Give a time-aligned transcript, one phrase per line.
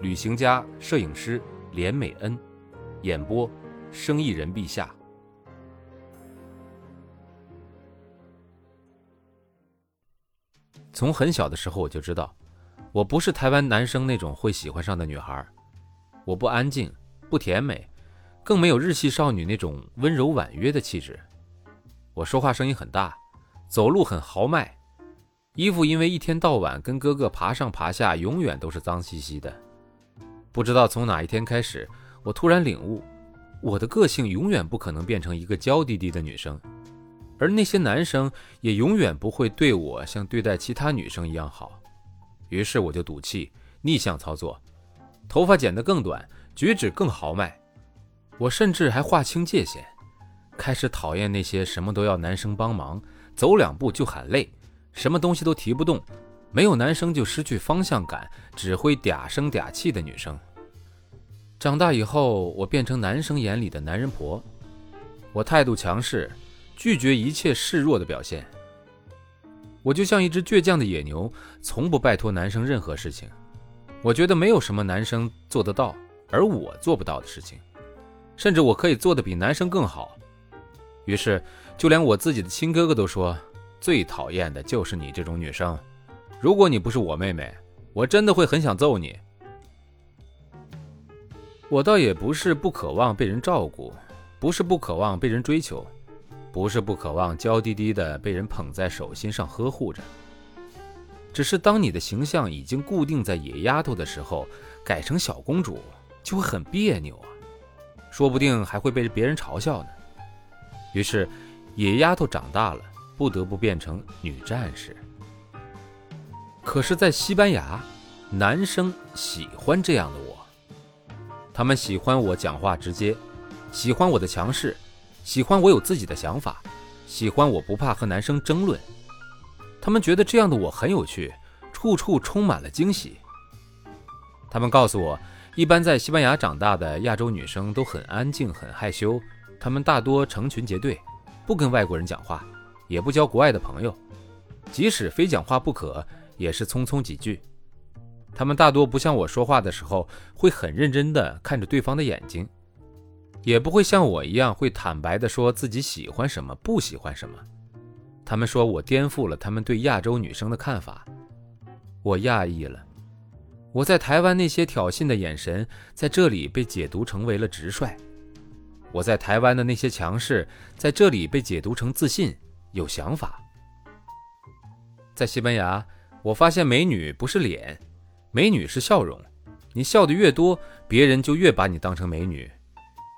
[0.00, 1.40] 旅行家、摄影师
[1.72, 2.38] 连美恩，
[3.02, 3.50] 演播：
[3.90, 4.94] 生意人陛下。
[10.92, 12.34] 从很小的时候我就知道，
[12.92, 15.46] 我不是台湾男生那种会喜欢上的女孩。
[16.24, 16.92] 我不安静，
[17.28, 17.88] 不甜美，
[18.42, 21.18] 更没有日系少女那种温柔婉约的气质。
[22.14, 23.16] 我说话声音很大，
[23.68, 24.74] 走路很豪迈，
[25.54, 29.65] 衣服因为一天到晚跟哥哥爬上爬下，永远都是脏兮兮的。
[30.56, 31.86] 不知道从哪一天开始，
[32.22, 33.04] 我突然领悟，
[33.60, 36.58] 我的个性永远不可能变成一个娇滴滴的女生。
[37.38, 41.78] 而那些男生也永远不会对我像对待其他女生一样好，
[42.48, 44.58] 于是我就赌气逆向操作，
[45.28, 47.54] 头发剪得更短，举止更豪迈。
[48.38, 49.84] 我甚至还划清界限，
[50.56, 52.98] 开始讨厌那些什么都要男生帮忙，
[53.34, 54.50] 走两步就喊累，
[54.92, 56.02] 什么东西都提不动，
[56.56, 60.38] 没有男生就失去方向感，只会嗲声嗲气的女生。
[61.60, 64.42] 长大以后，我变成男生眼里的男人婆，
[65.34, 66.30] 我态度强势。
[66.74, 68.46] 拒绝一切示弱的表现，
[69.82, 73.28] 我就像一只倔强的野牛，从不拜托男生任何事情。
[74.00, 75.94] 我觉得没有什么男生做得到，
[76.30, 77.58] 而我做不到的事情，
[78.34, 80.16] 甚至我可以做得比男生更好。
[81.04, 81.42] 于是，
[81.76, 83.36] 就连我自己的亲哥哥都说，
[83.78, 85.78] 最讨厌的就是你这种女生。
[86.40, 87.52] 如果你不是我妹妹，
[87.92, 89.18] 我真的会很想揍你。
[91.68, 93.92] 我倒也不是不渴望被人照顾，
[94.38, 95.86] 不是不渴望被人追求。
[96.52, 100.02] 不是不渴望娇滴滴的被人捧在手心上呵护着，
[101.30, 104.48] 只是当你的形象已经固定在野丫头的时候，
[104.82, 105.78] 改成小公主
[106.22, 107.28] 就会很别扭啊，
[108.10, 109.88] 说不定还会被别人嘲笑呢。
[110.94, 111.28] 于是，
[111.74, 112.80] 野丫头长大了，
[113.18, 114.96] 不得不变成女战士。
[116.66, 117.80] 可是，在西班牙，
[118.28, 120.36] 男生喜欢这样的我，
[121.54, 123.16] 他们喜欢我讲话直接，
[123.70, 124.76] 喜欢我的强势。
[125.22, 126.60] 喜欢我有自己的想法，
[127.06, 128.78] 喜欢我不怕和男生争论，
[129.80, 131.32] 他们觉得这样的我很有趣，
[131.72, 133.16] 处处充满了惊喜。
[134.50, 135.18] 他们告诉我，
[135.54, 139.20] 一般在西班牙长大的亚洲女生都很安静、很害羞，
[139.60, 141.00] 她们大多成群结队，
[141.46, 142.44] 不跟外国人讲话，
[142.88, 143.96] 也不交国外的朋友，
[144.72, 146.06] 即使非讲话不可，
[146.36, 147.40] 也是匆匆几句。
[148.34, 152.48] 他们大多不像我说话的时候会很认真地看着对方的眼睛。
[153.42, 157.38] 也不会像我一样会坦白地说自己喜欢什么，不喜欢什么。
[158.24, 161.04] 他们说我颠覆了他们对亚洲女生的看法，
[162.02, 162.84] 我讶异了。
[163.72, 165.64] 我在台湾那些挑衅的眼神，
[165.94, 167.86] 在这里被解读成为了直率；
[168.90, 172.36] 我在台湾的那些强势，在这里被解读成自信、
[172.72, 173.40] 有想法。
[175.14, 175.86] 在西班牙，
[176.26, 177.78] 我发现美女不是脸，
[178.32, 179.16] 美女是笑容。
[179.72, 182.50] 你笑得越多，别人就越把你当成美女。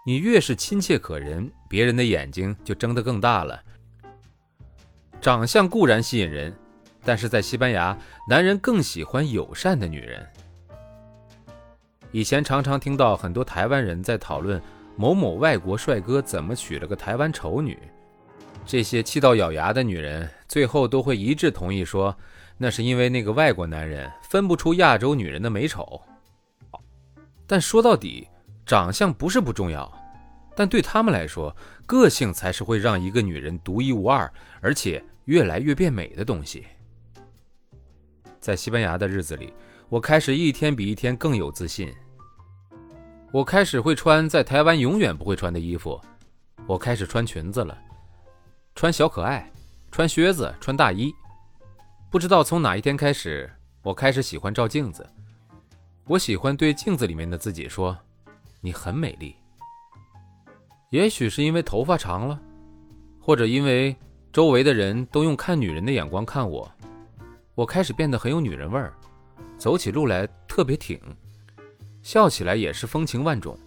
[0.05, 3.59] 你越是亲切可人，别人的眼睛就睁得更大了。
[5.23, 6.55] 长相固然吸引人，
[7.03, 7.97] 但是在西班牙，
[8.29, 10.27] 男人更喜欢友善的女人。
[12.13, 14.61] 以前常常听到很多台湾人在讨论
[14.97, 17.79] 某某外国帅哥怎么娶了个台湾丑女，
[18.69, 22.15] 这些气到咬牙的女人最后都会一致同意说，
[22.59, 25.99] 那是因为那个外国男人分不出亚洲女人的美丑。
[27.47, 28.29] 但说到底，
[28.67, 29.91] 长相不是不重要。
[30.55, 31.57] 但对他们来说，
[31.87, 34.31] 个性才是会让一个女人独一无二，
[34.61, 36.67] 而且越来越变美的东西。
[38.39, 39.51] 在西班牙的日子里，
[39.89, 41.91] 我开始一天比一天更有自信。
[43.33, 45.99] 我开始会穿在台湾永远不会穿的衣服，
[46.67, 47.79] 我开始穿裙子了，
[48.79, 49.51] 穿小可爱，
[49.91, 51.13] 穿靴子，穿大衣。
[52.13, 53.51] 不知道从哪一天开始，
[53.83, 55.05] 我开始喜欢照镜子。
[56.05, 57.99] 我喜欢对镜子里面的自己说
[58.63, 59.35] ：“你很美丽。”
[60.91, 62.41] 也许是因为头发长了，
[63.21, 63.97] 或者因为
[64.33, 66.71] 周围的人都用看女人的眼光看我，
[67.57, 68.95] 我开始变得很有女人味儿，
[69.59, 71.01] 走起路来特别挺，
[72.01, 73.59] 笑起来也是风情万种。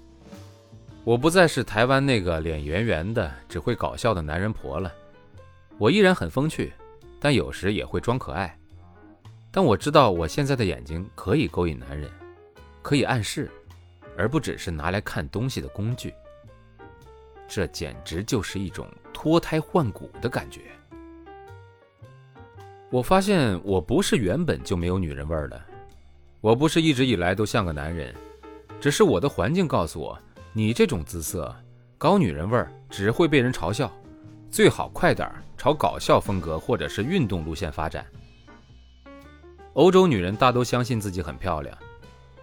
[1.03, 4.89] 我不再是台湾那个脸圆圆的只会搞笑的男人婆了，
[5.81, 6.71] 我依然很风趣，
[7.19, 8.55] 但有时也会装可爱。
[9.49, 12.07] 但我知道我现在的眼睛可以勾引男人，
[12.83, 13.49] 可以暗示，
[14.15, 16.13] 而不只是拿来看东西的工具。
[17.47, 20.61] 这简直就是一种脱胎换骨的感觉。
[22.91, 25.59] 我发现我不是原本就没有女人味儿的，
[26.41, 28.13] 我不是一直以来都像个男人，
[28.79, 30.15] 只是我的环境告诉我，
[30.53, 31.51] 你这种姿色，
[31.97, 33.91] 高女人味儿只会被人嘲笑，
[34.51, 38.05] 最好快点朝搞笑风格或者是运动路线发展。
[39.73, 41.75] 欧洲女人大都相信自己很漂亮，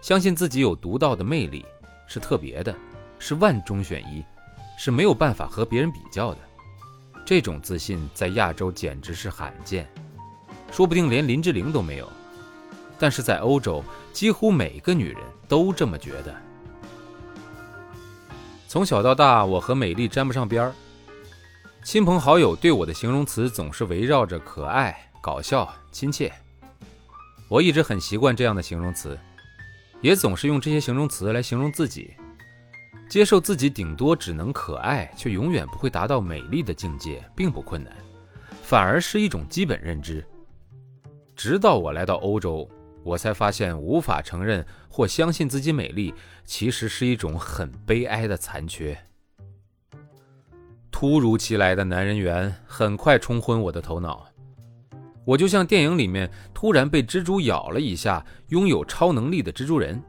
[0.01, 1.63] 相信自己有独到的魅力，
[2.07, 2.75] 是特别的，
[3.19, 4.25] 是万中选一，
[4.75, 6.39] 是没有办法和别人比较的。
[7.23, 9.87] 这种自信在亚洲简直是罕见，
[10.71, 12.09] 说不定连林志玲都没有。
[12.97, 16.35] 但是在欧洲，几乎每个女人都这么觉得。
[18.67, 20.73] 从小到大，我和美丽沾不上边儿，
[21.83, 26.31] 亲朋好友对我的形容词总是围绕着可爱、搞笑、亲切。
[27.47, 29.17] 我一直很习惯这样的形容词，
[30.01, 32.13] 也总是用这些形容词来形容自己。
[33.09, 37.91] 接受自己顶多只能可爱，却永远不会达到美丽的境界，并不困难，
[38.61, 40.23] 反而是一种基本认知。
[41.35, 42.69] 直到我来到欧洲，
[43.03, 46.13] 我才发现无法承认或相信自己美丽，
[46.45, 48.95] 其实是一种很悲哀的残缺。
[50.99, 54.27] 突如其来的男人缘很快冲昏我的头脑。
[55.23, 60.03] 我就像电影里面突然被蜘蛛咬了一下，拥有超能力的蜘蛛人。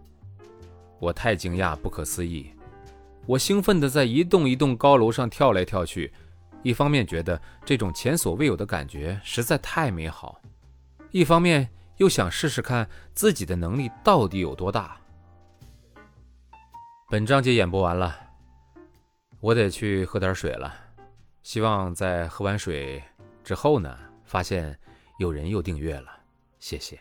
[0.99, 2.51] 我太惊讶，不可思议。
[3.25, 6.13] 我兴奋地在一栋一栋高楼上跳来跳去，
[6.65, 10.41] 一方面觉得这种前所未有的感觉实在太美好，
[11.13, 14.97] 一方面又想试试看自己的能力到底有多大。
[17.09, 18.13] 本章节演播完了，
[19.41, 20.75] 我得去喝点水了。
[21.43, 23.03] 希望在喝完水
[23.43, 24.79] 之后呢，发现。
[25.19, 26.19] 有人又订阅了，
[26.59, 26.99] 谢谢。